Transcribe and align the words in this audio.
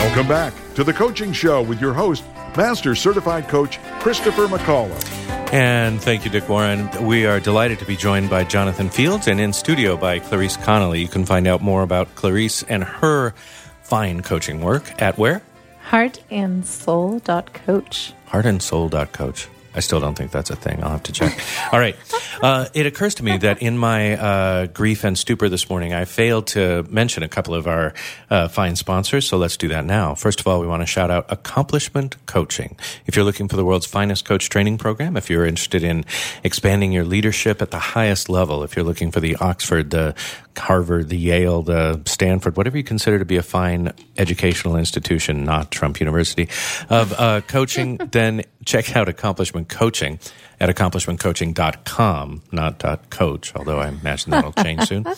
Welcome 0.00 0.28
back 0.28 0.54
to 0.76 0.82
the 0.82 0.94
Coaching 0.94 1.30
Show 1.30 1.60
with 1.60 1.78
your 1.78 1.92
host, 1.92 2.24
Master 2.56 2.94
Certified 2.94 3.48
Coach 3.48 3.78
Christopher 4.00 4.46
McCullough. 4.46 5.52
And 5.52 6.00
thank 6.00 6.24
you, 6.24 6.30
Dick 6.30 6.48
Warren. 6.48 6.88
We 7.06 7.26
are 7.26 7.38
delighted 7.38 7.80
to 7.80 7.84
be 7.84 7.96
joined 7.96 8.30
by 8.30 8.44
Jonathan 8.44 8.88
Fields 8.88 9.28
and 9.28 9.38
in 9.38 9.52
studio 9.52 9.98
by 9.98 10.18
Clarice 10.18 10.56
Connolly. 10.56 11.02
You 11.02 11.08
can 11.08 11.26
find 11.26 11.46
out 11.46 11.60
more 11.60 11.82
about 11.82 12.14
Clarice 12.14 12.62
and 12.62 12.82
her 12.82 13.34
fine 13.82 14.22
coaching 14.22 14.62
work 14.62 15.02
at 15.02 15.18
where? 15.18 15.42
heartandsoul.coach. 15.90 18.14
heartandsoul.coach. 18.30 19.48
I 19.74 19.80
still 19.80 20.00
don't 20.00 20.16
think 20.16 20.32
that's 20.32 20.50
a 20.50 20.56
thing. 20.56 20.82
I'll 20.82 20.90
have 20.90 21.04
to 21.04 21.12
check. 21.12 21.38
All 21.72 21.78
right. 21.78 21.96
Uh, 22.42 22.66
it 22.74 22.86
occurs 22.86 23.14
to 23.16 23.24
me 23.24 23.36
that 23.38 23.62
in 23.62 23.78
my 23.78 24.16
uh, 24.16 24.66
grief 24.66 25.04
and 25.04 25.16
stupor 25.16 25.48
this 25.48 25.70
morning, 25.70 25.92
I 25.92 26.06
failed 26.06 26.48
to 26.48 26.84
mention 26.90 27.22
a 27.22 27.28
couple 27.28 27.54
of 27.54 27.66
our 27.66 27.94
uh, 28.30 28.48
fine 28.48 28.74
sponsors. 28.76 29.28
So 29.28 29.36
let's 29.36 29.56
do 29.56 29.68
that 29.68 29.84
now. 29.84 30.14
First 30.14 30.40
of 30.40 30.46
all, 30.46 30.60
we 30.60 30.66
want 30.66 30.82
to 30.82 30.86
shout 30.86 31.10
out 31.10 31.26
Accomplishment 31.30 32.16
Coaching. 32.26 32.76
If 33.06 33.14
you're 33.14 33.24
looking 33.24 33.48
for 33.48 33.56
the 33.56 33.64
world's 33.64 33.86
finest 33.86 34.24
coach 34.24 34.48
training 34.48 34.78
program, 34.78 35.16
if 35.16 35.30
you're 35.30 35.46
interested 35.46 35.84
in 35.84 36.04
expanding 36.42 36.90
your 36.92 37.04
leadership 37.04 37.62
at 37.62 37.70
the 37.70 37.78
highest 37.78 38.28
level, 38.28 38.64
if 38.64 38.74
you're 38.74 38.84
looking 38.84 39.10
for 39.10 39.20
the 39.20 39.36
Oxford, 39.36 39.90
the 39.90 40.14
Harvard, 40.56 41.08
the 41.08 41.16
Yale, 41.16 41.62
the 41.62 42.00
Stanford, 42.06 42.56
whatever 42.56 42.76
you 42.76 42.84
consider 42.84 43.18
to 43.18 43.24
be 43.24 43.36
a 43.36 43.42
fine 43.42 43.92
educational 44.18 44.76
institution, 44.76 45.44
not 45.44 45.70
Trump 45.70 46.00
University, 46.00 46.48
of 46.88 47.12
uh, 47.18 47.40
coaching, 47.42 47.96
then 48.10 48.42
check 48.64 48.96
out 48.96 49.08
Accomplishment 49.08 49.59
Coaching 49.64 50.18
at 50.60 50.68
accomplishmentcoaching.com, 50.68 52.42
not 52.52 53.10
.coach, 53.10 53.54
although 53.56 53.80
I 53.80 53.88
imagine 53.88 54.30
that'll 54.30 54.52
change 54.52 54.82
soon. 54.86 55.06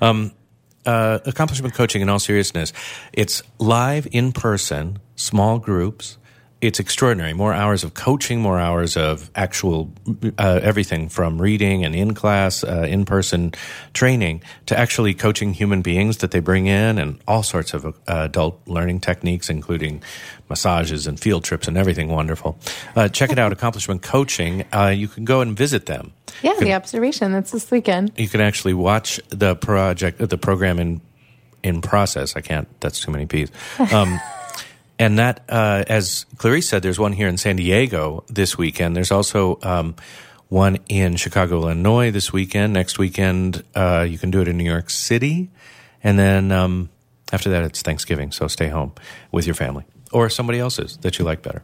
Um, 0.00 0.32
uh, 0.84 1.18
accomplishment 1.24 1.74
coaching, 1.74 2.02
in 2.02 2.08
all 2.08 2.18
seriousness, 2.18 2.72
it's 3.12 3.42
live 3.58 4.06
in 4.12 4.32
person, 4.32 4.98
small 5.16 5.58
groups. 5.58 6.18
It's 6.66 6.80
extraordinary. 6.80 7.32
More 7.32 7.52
hours 7.52 7.84
of 7.84 7.94
coaching, 7.94 8.40
more 8.40 8.58
hours 8.58 8.96
of 8.96 9.30
actual 9.36 9.92
uh, 10.36 10.58
everything 10.64 11.08
from 11.08 11.40
reading 11.40 11.84
and 11.84 11.94
in 11.94 12.12
class, 12.12 12.64
uh, 12.64 12.86
in 12.88 13.04
person 13.04 13.52
training 13.94 14.42
to 14.66 14.76
actually 14.76 15.14
coaching 15.14 15.52
human 15.52 15.80
beings 15.80 16.16
that 16.18 16.32
they 16.32 16.40
bring 16.40 16.66
in 16.66 16.98
and 16.98 17.20
all 17.28 17.44
sorts 17.44 17.72
of 17.72 17.86
uh, 17.86 17.92
adult 18.08 18.60
learning 18.66 18.98
techniques, 18.98 19.48
including 19.48 20.02
massages 20.48 21.06
and 21.06 21.20
field 21.20 21.44
trips 21.44 21.68
and 21.68 21.78
everything 21.78 22.08
wonderful. 22.08 22.58
Uh, 22.96 23.06
check 23.06 23.30
it 23.30 23.38
out, 23.38 23.52
Accomplishment 23.56 24.02
Coaching. 24.02 24.64
Uh, 24.74 24.88
you 24.88 25.06
can 25.06 25.24
go 25.24 25.42
and 25.42 25.56
visit 25.56 25.86
them. 25.86 26.12
Yeah, 26.42 26.54
the 26.58 26.72
observation. 26.72 27.30
That's 27.30 27.52
this 27.52 27.70
weekend. 27.70 28.10
You 28.16 28.28
can 28.28 28.40
actually 28.40 28.74
watch 28.74 29.20
the 29.28 29.54
project, 29.54 30.18
the 30.18 30.36
program 30.36 30.80
in 30.80 31.00
in 31.62 31.80
process. 31.80 32.34
I 32.34 32.40
can't. 32.40 32.68
That's 32.80 33.00
too 33.00 33.12
many 33.12 33.26
P's. 33.26 33.52
Um, 33.92 34.18
and 34.98 35.18
that, 35.18 35.44
uh, 35.48 35.84
as 35.88 36.26
Clarice 36.38 36.68
said, 36.68 36.82
there's 36.82 36.98
one 36.98 37.12
here 37.12 37.28
in 37.28 37.36
San 37.36 37.56
Diego 37.56 38.24
this 38.28 38.56
weekend. 38.56 38.96
There's 38.96 39.10
also 39.10 39.58
um, 39.62 39.94
one 40.48 40.78
in 40.88 41.16
Chicago, 41.16 41.62
Illinois 41.62 42.10
this 42.10 42.32
weekend. 42.32 42.72
Next 42.72 42.98
weekend, 42.98 43.62
uh, 43.74 44.06
you 44.08 44.18
can 44.18 44.30
do 44.30 44.40
it 44.40 44.48
in 44.48 44.56
New 44.56 44.64
York 44.64 44.90
City, 44.90 45.50
and 46.02 46.18
then 46.18 46.52
um, 46.52 46.88
after 47.32 47.50
that, 47.50 47.64
it's 47.64 47.82
Thanksgiving. 47.82 48.32
So 48.32 48.48
stay 48.48 48.68
home 48.68 48.92
with 49.32 49.46
your 49.46 49.54
family 49.54 49.84
or 50.12 50.30
somebody 50.30 50.58
else's 50.58 50.96
that 50.98 51.18
you 51.18 51.24
like 51.24 51.42
better. 51.42 51.62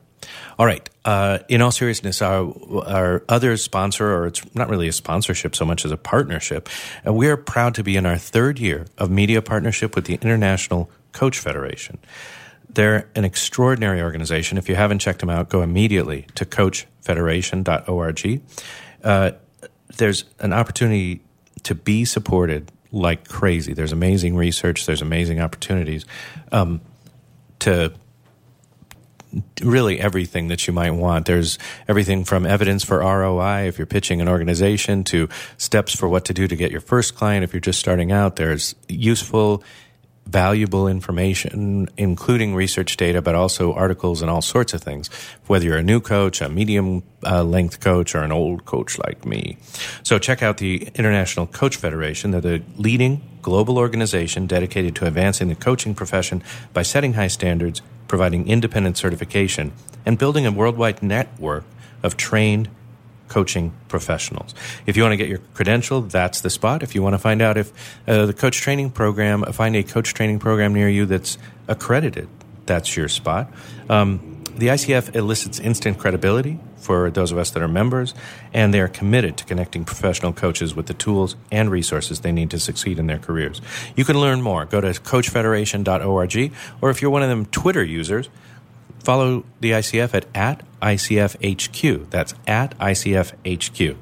All 0.58 0.66
right. 0.66 0.88
Uh, 1.04 1.38
in 1.48 1.62
all 1.62 1.72
seriousness, 1.72 2.22
our, 2.22 2.52
our 2.86 3.24
other 3.28 3.56
sponsor, 3.56 4.12
or 4.12 4.26
it's 4.26 4.42
not 4.54 4.68
really 4.68 4.88
a 4.88 4.92
sponsorship 4.92 5.56
so 5.56 5.64
much 5.64 5.84
as 5.84 5.90
a 5.90 5.96
partnership, 5.96 6.68
uh, 7.06 7.12
we 7.12 7.28
are 7.28 7.36
proud 7.36 7.74
to 7.74 7.82
be 7.82 7.96
in 7.96 8.06
our 8.06 8.18
third 8.18 8.58
year 8.58 8.86
of 8.98 9.10
media 9.10 9.42
partnership 9.42 9.96
with 9.96 10.04
the 10.04 10.14
International 10.14 10.90
Coach 11.12 11.38
Federation. 11.38 11.98
They're 12.74 13.08
an 13.14 13.24
extraordinary 13.24 14.02
organization. 14.02 14.58
If 14.58 14.68
you 14.68 14.74
haven't 14.74 15.00
checked 15.00 15.20
them 15.20 15.30
out, 15.30 15.48
go 15.48 15.62
immediately 15.62 16.26
to 16.34 16.44
coachfederation.org. 16.44 18.42
Uh, 19.04 19.32
there's 19.96 20.24
an 20.38 20.52
opportunity 20.52 21.22
to 21.64 21.74
be 21.74 22.04
supported 22.04 22.70
like 22.90 23.28
crazy. 23.28 23.72
There's 23.72 23.92
amazing 23.92 24.36
research, 24.36 24.86
there's 24.86 25.02
amazing 25.02 25.40
opportunities 25.40 26.04
um, 26.50 26.80
to 27.60 27.92
really 29.62 29.98
everything 30.00 30.48
that 30.48 30.66
you 30.66 30.72
might 30.72 30.90
want. 30.90 31.26
There's 31.26 31.58
everything 31.88 32.24
from 32.24 32.44
evidence 32.44 32.84
for 32.84 32.98
ROI 32.98 33.68
if 33.68 33.78
you're 33.78 33.86
pitching 33.86 34.20
an 34.20 34.28
organization 34.28 35.04
to 35.04 35.28
steps 35.56 35.96
for 35.96 36.08
what 36.08 36.26
to 36.26 36.34
do 36.34 36.46
to 36.46 36.56
get 36.56 36.70
your 36.70 36.80
first 36.80 37.14
client 37.14 37.44
if 37.44 37.54
you're 37.54 37.60
just 37.60 37.80
starting 37.80 38.12
out. 38.12 38.36
There's 38.36 38.74
useful, 38.88 39.64
valuable 40.26 40.88
information, 40.88 41.88
including 41.96 42.54
research 42.54 42.96
data, 42.96 43.20
but 43.20 43.34
also 43.34 43.72
articles 43.72 44.22
and 44.22 44.30
all 44.30 44.42
sorts 44.42 44.72
of 44.72 44.82
things, 44.82 45.10
whether 45.46 45.64
you're 45.64 45.76
a 45.76 45.82
new 45.82 46.00
coach, 46.00 46.40
a 46.40 46.48
medium 46.48 47.02
uh, 47.24 47.42
length 47.42 47.80
coach, 47.80 48.14
or 48.14 48.22
an 48.22 48.32
old 48.32 48.64
coach 48.64 48.98
like 48.98 49.26
me. 49.26 49.58
So 50.02 50.18
check 50.18 50.42
out 50.42 50.58
the 50.58 50.88
International 50.94 51.46
Coach 51.46 51.76
Federation. 51.76 52.30
They're 52.30 52.40
the 52.40 52.62
leading 52.76 53.20
global 53.42 53.76
organization 53.78 54.46
dedicated 54.46 54.94
to 54.96 55.06
advancing 55.06 55.48
the 55.48 55.54
coaching 55.54 55.94
profession 55.94 56.42
by 56.72 56.82
setting 56.82 57.14
high 57.14 57.28
standards, 57.28 57.82
providing 58.08 58.48
independent 58.48 58.96
certification, 58.96 59.72
and 60.06 60.18
building 60.18 60.46
a 60.46 60.52
worldwide 60.52 61.02
network 61.02 61.64
of 62.02 62.16
trained 62.16 62.68
coaching 63.32 63.72
professionals. 63.88 64.54
If 64.84 64.94
you 64.94 65.02
want 65.02 65.14
to 65.14 65.16
get 65.16 65.28
your 65.28 65.40
credential, 65.54 66.02
that's 66.02 66.42
the 66.42 66.50
spot. 66.50 66.82
If 66.82 66.94
you 66.94 67.02
want 67.02 67.14
to 67.14 67.18
find 67.18 67.40
out 67.40 67.56
if 67.56 67.72
uh, 68.06 68.26
the 68.26 68.34
coach 68.34 68.58
training 68.58 68.90
program, 68.90 69.42
find 69.52 69.74
a 69.74 69.82
coach 69.82 70.12
training 70.12 70.38
program 70.38 70.74
near 70.74 70.88
you 70.90 71.06
that's 71.06 71.38
accredited, 71.66 72.28
that's 72.66 72.94
your 72.94 73.08
spot. 73.08 73.50
Um, 73.88 74.44
the 74.58 74.66
ICF 74.68 75.16
elicits 75.16 75.58
instant 75.58 75.98
credibility 75.98 76.58
for 76.76 77.10
those 77.10 77.32
of 77.32 77.38
us 77.38 77.52
that 77.52 77.62
are 77.62 77.68
members, 77.68 78.12
and 78.52 78.74
they 78.74 78.80
are 78.80 78.88
committed 78.88 79.38
to 79.38 79.44
connecting 79.46 79.86
professional 79.86 80.34
coaches 80.34 80.74
with 80.74 80.86
the 80.86 80.94
tools 80.94 81.34
and 81.50 81.70
resources 81.70 82.20
they 82.20 82.32
need 82.32 82.50
to 82.50 82.58
succeed 82.58 82.98
in 82.98 83.06
their 83.06 83.18
careers. 83.18 83.62
You 83.96 84.04
can 84.04 84.20
learn 84.20 84.42
more. 84.42 84.66
Go 84.66 84.82
to 84.82 84.88
coachfederation.org, 84.88 86.52
or 86.82 86.90
if 86.90 87.00
you're 87.00 87.10
one 87.10 87.22
of 87.22 87.30
them 87.30 87.46
Twitter 87.46 87.82
users, 87.82 88.28
follow 89.02 89.44
the 89.60 89.72
ICF 89.72 90.14
at, 90.14 90.26
at 90.34 90.62
ICFHQ. 90.80 92.10
That's 92.10 92.34
at 92.46 92.78
ICFHQ. 92.78 93.96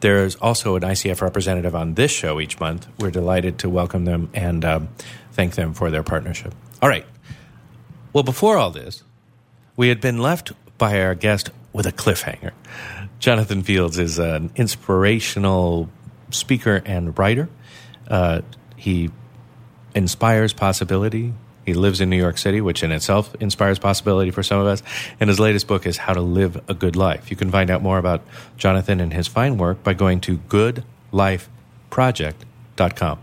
There's 0.00 0.36
also 0.36 0.76
an 0.76 0.82
ICF 0.82 1.20
representative 1.20 1.74
on 1.74 1.94
this 1.94 2.10
show 2.10 2.40
each 2.40 2.60
month. 2.60 2.86
We're 2.98 3.10
delighted 3.10 3.58
to 3.60 3.68
welcome 3.68 4.04
them 4.04 4.30
and 4.32 4.64
um, 4.64 4.88
thank 5.32 5.54
them 5.54 5.74
for 5.74 5.90
their 5.90 6.02
partnership. 6.02 6.54
All 6.80 6.88
right. 6.88 7.06
Well, 8.12 8.22
before 8.22 8.56
all 8.56 8.70
this, 8.70 9.02
we 9.76 9.88
had 9.88 10.00
been 10.00 10.18
left 10.18 10.52
by 10.78 11.00
our 11.02 11.14
guest 11.14 11.50
with 11.72 11.86
a 11.86 11.92
cliffhanger. 11.92 12.52
Jonathan 13.18 13.62
Fields 13.62 13.98
is 13.98 14.18
an 14.18 14.50
inspirational 14.54 15.90
speaker 16.30 16.82
and 16.84 17.18
writer. 17.18 17.48
Uh, 18.06 18.42
he 18.76 19.10
inspires 19.94 20.52
possibility. 20.52 21.34
He 21.68 21.74
lives 21.74 22.00
in 22.00 22.08
New 22.08 22.16
York 22.16 22.38
City, 22.38 22.62
which 22.62 22.82
in 22.82 22.92
itself 22.92 23.36
inspires 23.40 23.78
possibility 23.78 24.30
for 24.30 24.42
some 24.42 24.58
of 24.58 24.66
us. 24.66 24.82
And 25.20 25.28
his 25.28 25.38
latest 25.38 25.66
book 25.66 25.84
is 25.84 25.98
How 25.98 26.14
to 26.14 26.22
Live 26.22 26.58
a 26.66 26.72
Good 26.72 26.96
Life. 26.96 27.30
You 27.30 27.36
can 27.36 27.50
find 27.50 27.70
out 27.70 27.82
more 27.82 27.98
about 27.98 28.22
Jonathan 28.56 29.00
and 29.00 29.12
his 29.12 29.28
fine 29.28 29.58
work 29.58 29.84
by 29.84 29.92
going 29.92 30.22
to 30.22 30.38
goodlifeproject.com. 31.12 33.18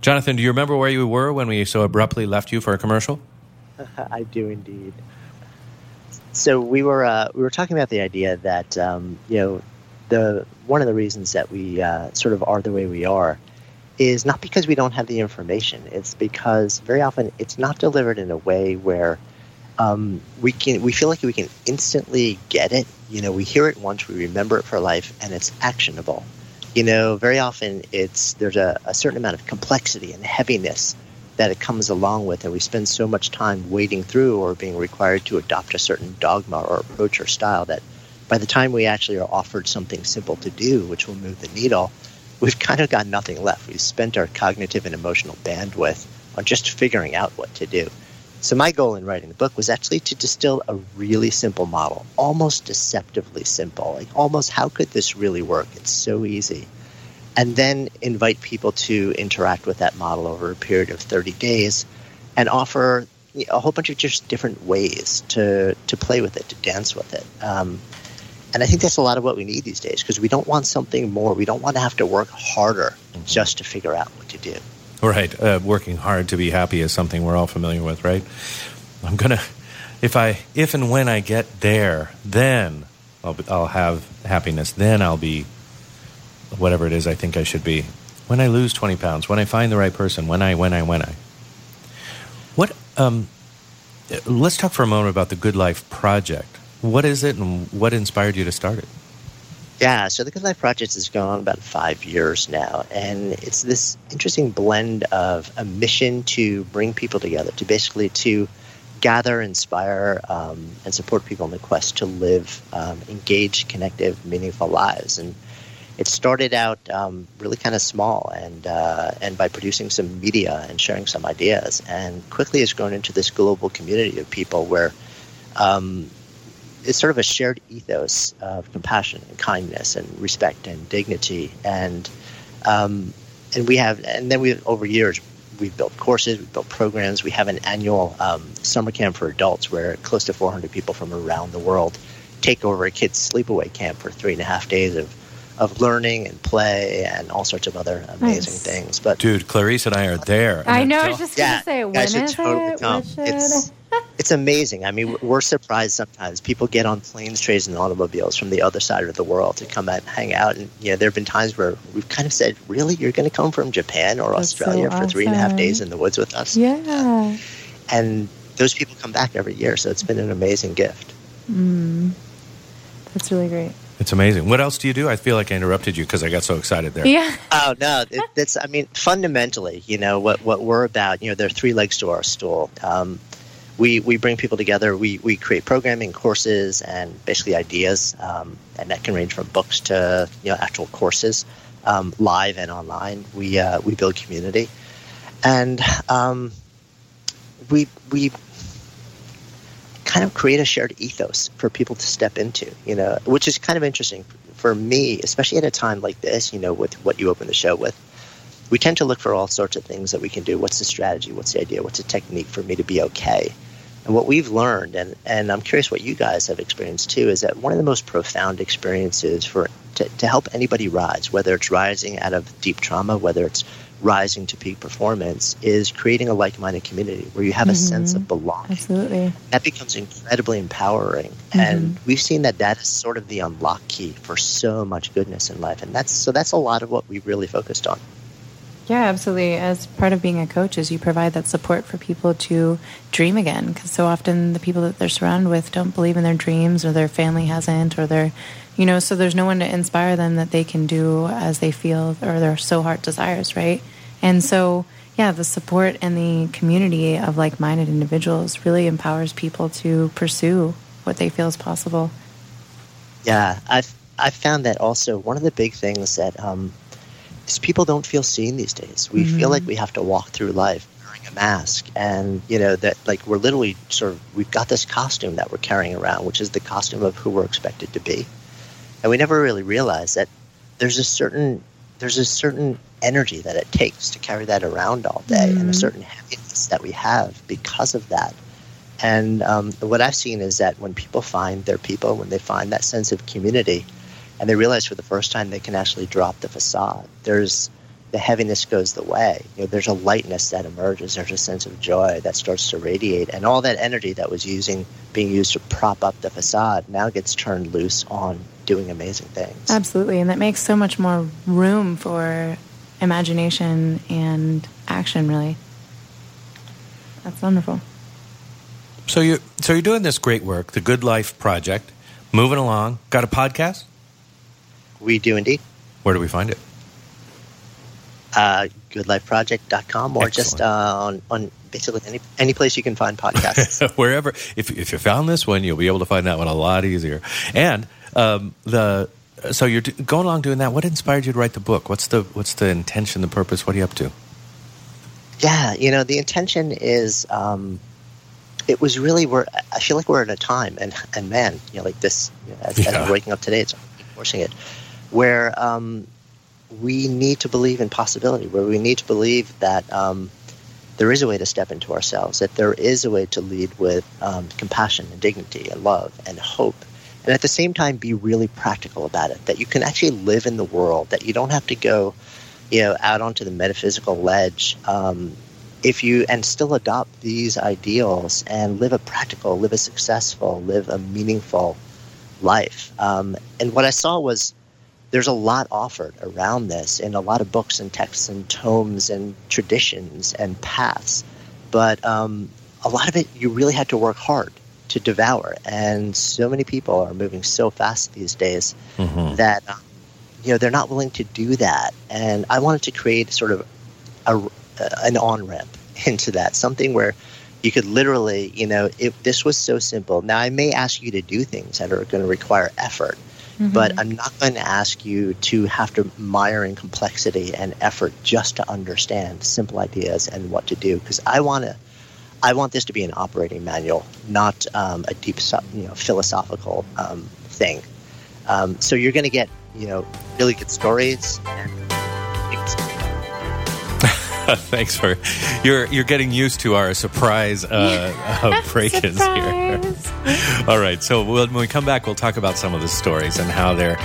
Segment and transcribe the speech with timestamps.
[0.00, 2.78] Jonathan, do you remember where you were when we so abruptly left you for a
[2.78, 3.20] commercial?
[3.96, 4.92] I do indeed.
[6.32, 9.62] So we were uh, we were talking about the idea that um, you know
[10.08, 13.38] the one of the reasons that we uh, sort of are the way we are
[13.98, 15.82] is not because we don't have the information.
[15.92, 19.18] It's because very often it's not delivered in a way where
[19.78, 22.86] um, we can we feel like we can instantly get it.
[23.10, 26.22] You know, we hear it once, we remember it for life, and it's actionable.
[26.74, 30.96] You know, very often it's there's a, a certain amount of complexity and heaviness
[31.36, 34.76] that it comes along with, and we spend so much time wading through or being
[34.76, 37.82] required to adopt a certain dogma or approach or style that
[38.28, 41.48] by the time we actually are offered something simple to do, which will move the
[41.60, 41.90] needle,
[42.40, 43.68] we've kind of got nothing left.
[43.68, 47.88] We've spent our cognitive and emotional bandwidth on just figuring out what to do.
[48.40, 52.04] So my goal in writing the book was actually to distill a really simple model,
[52.16, 53.94] almost deceptively simple.
[53.94, 55.66] Like almost how could this really work?
[55.76, 56.66] It's so easy.
[57.36, 61.86] And then invite people to interact with that model over a period of 30 days
[62.36, 63.06] and offer
[63.48, 67.14] a whole bunch of just different ways to, to play with it, to dance with
[67.14, 67.24] it.
[67.42, 67.80] Um,
[68.54, 70.46] and I think that's a lot of what we need these days because we don't
[70.46, 71.34] want something more.
[71.34, 72.94] We don't want to have to work harder
[73.26, 74.54] just to figure out what to do.
[75.02, 75.38] Right.
[75.38, 78.22] Uh, working hard to be happy is something we're all familiar with, right?
[79.04, 79.40] I'm gonna,
[80.00, 82.86] if I, if and when I get there, then
[83.24, 84.70] I'll, be, I'll have happiness.
[84.70, 85.46] Then I'll be
[86.56, 87.84] whatever it is I think I should be.
[88.28, 90.82] When I lose 20 pounds, when I find the right person, when I, when I,
[90.82, 91.14] when I.
[92.54, 93.28] What, um,
[94.24, 96.53] let's talk for a moment about the Good Life Project.
[96.84, 98.84] What is it and what inspired you to start it?
[99.80, 103.62] Yeah, so the Good Life Project has gone on about five years now, and it's
[103.62, 108.48] this interesting blend of a mission to bring people together, to basically to
[109.00, 114.68] gather, inspire, um, and support people in the quest to live um, engaged, connective, meaningful
[114.68, 115.18] lives.
[115.18, 115.34] And
[115.96, 120.66] it started out um, really kind of small, and uh, and by producing some media
[120.68, 124.92] and sharing some ideas, and quickly has grown into this global community of people where
[125.56, 126.10] um,
[126.86, 132.08] it's sort of a shared ethos of compassion and kindness and respect and dignity and
[132.66, 133.12] um,
[133.56, 135.20] and we have and then we over years
[135.60, 139.70] we've built courses we've built programs we have an annual um, summer camp for adults
[139.70, 141.96] where close to 400 people from around the world
[142.40, 145.14] take over a kids sleepaway camp for three and a half days of
[145.56, 148.62] of learning and play and all sorts of other amazing Nice.
[148.64, 150.64] things but Dude, Clarice and I are there.
[150.66, 150.98] I know.
[151.00, 152.80] I was just yeah, gonna say, you when guys should totally it?
[152.80, 152.94] come.
[152.96, 153.70] What should- It's
[154.18, 154.84] it's amazing.
[154.84, 156.40] I mean, we're surprised sometimes.
[156.40, 159.66] People get on planes, trains, and automobiles from the other side of the world to
[159.66, 160.56] come out and hang out.
[160.56, 163.28] And you know, there have been times where we've kind of said, "Really, you're going
[163.28, 165.90] to come from Japan or That's so Australia for three and a half days in
[165.90, 167.36] the woods with us?" yeah.
[167.92, 171.12] And those people come back every year, so it's been an amazing gift.
[171.50, 172.12] Mm.
[173.12, 173.72] That's really great.
[174.00, 174.48] It's amazing.
[174.48, 175.08] What else do you do?
[175.08, 177.06] I feel like I interrupted you because I got so excited there.
[177.06, 177.34] Yeah.
[177.56, 178.56] Oh no, it, it's.
[178.56, 181.22] I mean, fundamentally, you know what what we're about.
[181.22, 182.68] You know, there are three legs to our stool.
[182.82, 183.18] Um,
[183.78, 184.96] we we bring people together.
[184.96, 189.80] We we create programming courses and basically ideas, um, and that can range from books
[189.80, 191.44] to you know actual courses,
[191.84, 193.24] um, live and online.
[193.34, 194.68] We uh, we build community,
[195.42, 196.52] and um,
[197.70, 198.30] we we
[200.04, 202.72] kind of create a shared ethos for people to step into.
[202.86, 204.24] You know, which is kind of interesting
[204.54, 206.52] for me, especially at a time like this.
[206.52, 207.98] You know, with what you open the show with
[208.70, 210.58] we tend to look for all sorts of things that we can do.
[210.58, 211.32] What's the strategy?
[211.32, 211.82] What's the idea?
[211.82, 213.52] What's the technique for me to be okay?
[214.04, 217.40] And what we've learned, and, and I'm curious what you guys have experienced too, is
[217.40, 221.70] that one of the most profound experiences for to, to help anybody rise, whether it's
[221.70, 223.64] rising out of deep trauma, whether it's
[224.02, 227.76] rising to peak performance, is creating a like-minded community where you have a mm-hmm.
[227.76, 229.32] sense of belonging Absolutely.
[229.50, 231.30] that becomes incredibly empowering.
[231.30, 231.60] Mm-hmm.
[231.60, 235.48] And we've seen that that is sort of the unlock key for so much goodness
[235.48, 235.82] in life.
[235.82, 237.98] And that's so that's a lot of what we really focused on.
[238.86, 239.54] Yeah, absolutely.
[239.54, 242.78] As part of being a coach, is you provide that support for people to
[243.12, 243.72] dream again.
[243.72, 246.92] Because so often the people that they're surrounded with don't believe in their dreams, or
[246.92, 248.32] their family hasn't, or they're,
[248.76, 251.70] you know, so there's no one to inspire them that they can do as they
[251.70, 253.82] feel or their so heart desires, right?
[254.20, 254.84] And so,
[255.16, 260.74] yeah, the support and the community of like minded individuals really empowers people to pursue
[261.04, 262.10] what they feel is possible.
[263.24, 266.72] Yeah, I've I've found that also one of the big things that um,
[267.46, 269.10] is people don't feel seen these days.
[269.12, 272.76] We feel like we have to walk through life wearing a mask, and you know
[272.76, 276.40] that like we're literally sort of we've got this costume that we're carrying around, which
[276.40, 278.26] is the costume of who we're expected to be,
[279.02, 280.28] and we never really realize that
[280.78, 281.62] there's a certain
[281.98, 285.74] there's a certain energy that it takes to carry that around all day, and a
[285.74, 288.34] certain heaviness that we have because of that.
[289.02, 292.72] And um, what I've seen is that when people find their people, when they find
[292.72, 293.84] that sense of community,
[294.40, 297.70] and they realize for the first time they can actually drop the facade, there's
[298.14, 299.44] the heaviness goes the way.
[299.56, 301.16] You know, there's a lightness that emerges.
[301.16, 304.46] There's a sense of joy that starts to radiate, and all that energy that was
[304.46, 309.26] using being used to prop up the facade now gets turned loose on doing amazing
[309.28, 309.70] things.
[309.70, 310.20] Absolutely.
[310.20, 312.56] And that makes so much more room for
[313.00, 315.56] imagination and action, really.
[317.24, 317.80] That's wonderful.
[319.06, 321.90] So you so you're doing this great work, the Good Life Project,
[322.32, 323.00] moving along.
[323.10, 323.84] Got a podcast?
[325.04, 325.60] We do indeed.
[326.02, 326.58] Where do we find it?
[328.36, 333.88] uh, goodlifeproject.com or just uh, on, on basically any any place you can find podcasts.
[333.96, 336.54] Wherever, if if you found this one, you'll be able to find that one a
[336.54, 337.20] lot easier.
[337.54, 339.08] And um, the
[339.52, 340.72] so you're going along doing that.
[340.72, 341.88] What inspired you to write the book?
[341.88, 343.66] What's the what's the intention, the purpose?
[343.66, 344.10] What are you up to?
[345.40, 347.26] yeah, you know, the intention is.
[347.30, 347.78] Um,
[348.66, 349.46] it was really we're.
[349.72, 352.32] I feel like we're in a time, and and man, you know, like this.
[352.48, 353.06] You know, as, as Yeah.
[353.06, 354.52] we're waking up today, it's enforcing it,
[355.14, 356.06] where um,
[356.82, 360.28] we need to believe in possibility, where we need to believe that um,
[360.96, 363.78] there is a way to step into ourselves, that there is a way to lead
[363.78, 366.74] with um, compassion and dignity and love and hope,
[367.22, 369.44] and at the same time be really practical about it.
[369.46, 372.12] That you can actually live in the world, that you don't have to go,
[372.72, 374.76] you know, out onto the metaphysical ledge.
[374.84, 375.36] Um,
[375.84, 380.88] if you and still adopt these ideals and live a practical, live a successful, live
[380.88, 381.76] a meaningful
[382.42, 382.92] life.
[382.98, 384.54] Um, and what I saw was
[385.14, 389.10] there's a lot offered around this in a lot of books and texts and tomes
[389.10, 391.22] and traditions and paths.
[391.70, 392.48] But um,
[392.84, 394.52] a lot of it you really had to work hard
[394.88, 395.54] to devour.
[395.64, 398.74] And so many people are moving so fast these days
[399.36, 399.78] that um,
[400.42, 401.94] you know they're not willing to do that.
[402.10, 403.64] And I wanted to create sort of
[404.26, 404.50] a,
[405.04, 405.68] an on ramp
[406.06, 407.14] into that, something where
[407.62, 410.22] you could literally, you know, if this was so simple.
[410.22, 413.16] Now, I may ask you to do things that are going to require effort,
[413.58, 418.12] but I'm not going to ask you to have to mire in complexity and effort
[418.22, 420.98] just to understand simple ideas and what to do.
[420.98, 421.76] Because I want to,
[422.42, 425.36] I want this to be an operating manual, not um, a deep,
[425.72, 427.82] you know, philosophical um, thing.
[428.48, 430.06] Um, so you're going to get, you know,
[430.38, 431.40] really good stories.
[431.46, 431.83] And
[434.56, 435.16] Thanks for
[435.64, 439.94] you're you're getting used to our surprise uh, uh, break-ins here.
[440.68, 443.38] All right, so we'll, when we come back, we'll talk about some of the stories
[443.38, 443.96] and how they're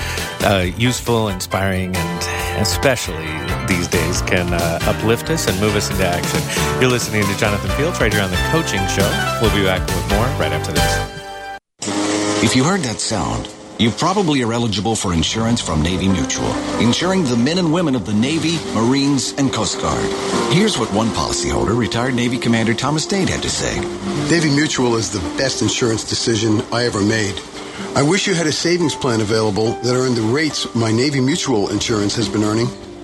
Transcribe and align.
uh, 0.41 0.65
useful, 0.77 1.27
inspiring, 1.27 1.93
and 1.93 2.61
especially 2.61 3.27
these 3.67 3.87
days 3.89 4.21
can 4.21 4.53
uh, 4.53 4.79
uplift 4.83 5.29
us 5.29 5.47
and 5.49 5.59
move 5.59 5.75
us 5.75 5.89
into 5.89 6.05
action. 6.05 6.39
You're 6.81 6.89
listening 6.89 7.23
to 7.23 7.37
Jonathan 7.37 7.71
Fields 7.71 7.99
right 7.99 8.13
here 8.13 8.23
on 8.23 8.31
the 8.31 8.37
Coaching 8.51 8.85
Show. 8.87 9.07
We'll 9.41 9.53
be 9.53 9.63
back 9.63 9.85
with 9.87 10.09
more 10.11 10.25
right 10.39 10.53
after 10.53 10.71
this. 10.71 12.43
If 12.43 12.55
you 12.55 12.63
heard 12.63 12.81
that 12.81 13.01
sound, 13.01 13.49
you 13.79 13.89
probably 13.89 14.43
are 14.43 14.51
eligible 14.51 14.93
for 14.93 15.13
insurance 15.13 15.61
from 15.61 15.81
Navy 15.81 16.09
Mutual, 16.09 16.51
insuring 16.81 17.23
the 17.23 17.37
men 17.37 17.57
and 17.59 17.71
women 17.71 17.95
of 17.95 18.05
the 18.05 18.13
Navy, 18.13 18.57
Marines, 18.73 19.31
and 19.37 19.53
Coast 19.53 19.79
Guard. 19.79 20.11
Here's 20.51 20.77
what 20.77 20.91
one 20.93 21.07
policyholder, 21.07 21.77
retired 21.77 22.13
Navy 22.13 22.37
Commander 22.37 22.73
Thomas 22.73 23.05
Dade, 23.05 23.29
had 23.29 23.41
to 23.41 23.49
say. 23.49 23.79
Navy 24.29 24.49
Mutual 24.49 24.97
is 24.97 25.09
the 25.09 25.21
best 25.37 25.61
insurance 25.61 26.03
decision 26.03 26.61
I 26.73 26.83
ever 26.83 27.01
made. 27.01 27.39
I 27.95 28.03
wish 28.03 28.27
you 28.27 28.33
had 28.33 28.47
a 28.47 28.51
savings 28.51 28.95
plan 28.95 29.21
available 29.21 29.71
that 29.71 29.95
earned 29.95 30.17
the 30.17 30.23
rates 30.23 30.75
my 30.75 30.91
Navy 30.91 31.21
Mutual 31.21 31.69
insurance 31.69 32.15
has 32.17 32.27
been 32.27 32.43
earning. 32.43 32.67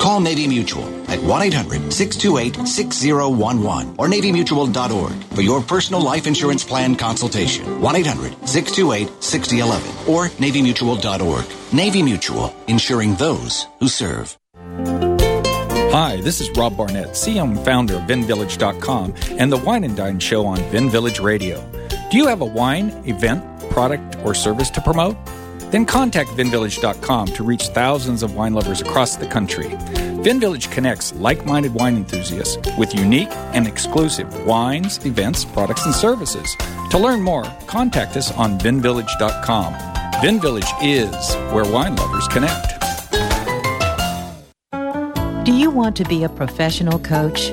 Call 0.00 0.20
Navy 0.20 0.48
Mutual 0.48 0.84
at 1.10 1.18
1-800-628-6011 1.18 3.98
or 3.98 4.08
navymutual.org 4.08 5.12
for 5.34 5.42
your 5.42 5.60
personal 5.60 6.00
life 6.00 6.26
insurance 6.26 6.64
plan 6.64 6.96
consultation. 6.96 7.66
1-800-628-6011 7.82 10.08
or 10.08 10.28
navymutual.org. 10.28 11.44
Navy 11.74 12.02
Mutual, 12.02 12.54
insuring 12.66 13.14
those 13.16 13.66
who 13.78 13.88
serve. 13.88 14.38
Hi, 15.92 16.20
this 16.22 16.40
is 16.40 16.48
Rob 16.56 16.78
Barnett, 16.78 17.26
and 17.26 17.58
founder 17.64 17.96
of 17.96 18.04
VinVillage.com 18.04 19.14
and 19.32 19.52
the 19.52 19.58
Wine 19.58 19.84
and 19.84 19.94
Dine 19.96 20.18
Show 20.18 20.46
on 20.46 20.56
Vin 20.70 20.88
Village 20.88 21.20
Radio. 21.20 21.62
Do 22.10 22.16
you 22.16 22.26
have 22.26 22.40
a 22.40 22.46
wine, 22.46 22.88
event, 23.04 23.44
product, 23.70 24.16
or 24.24 24.32
service 24.34 24.70
to 24.70 24.80
promote? 24.80 25.18
Then 25.70 25.86
contact 25.86 26.30
VinVillage.com 26.30 27.28
to 27.28 27.44
reach 27.44 27.68
thousands 27.68 28.22
of 28.22 28.34
wine 28.34 28.54
lovers 28.54 28.80
across 28.80 29.16
the 29.16 29.26
country. 29.26 29.70
VinVillage 30.20 30.70
connects 30.70 31.14
like 31.14 31.46
minded 31.46 31.72
wine 31.72 31.96
enthusiasts 31.96 32.58
with 32.76 32.94
unique 32.94 33.30
and 33.54 33.66
exclusive 33.66 34.44
wines, 34.44 35.04
events, 35.06 35.44
products, 35.44 35.86
and 35.86 35.94
services. 35.94 36.54
To 36.90 36.98
learn 36.98 37.22
more, 37.22 37.44
contact 37.66 38.16
us 38.16 38.30
on 38.32 38.58
VinVillage.com. 38.58 39.72
VinVillage 40.20 40.72
is 40.82 41.34
where 41.54 41.64
wine 41.64 41.96
lovers 41.96 42.28
connect. 42.28 42.76
Do 45.46 45.54
you 45.54 45.70
want 45.70 45.96
to 45.96 46.04
be 46.04 46.22
a 46.24 46.28
professional 46.28 46.98
coach? 46.98 47.52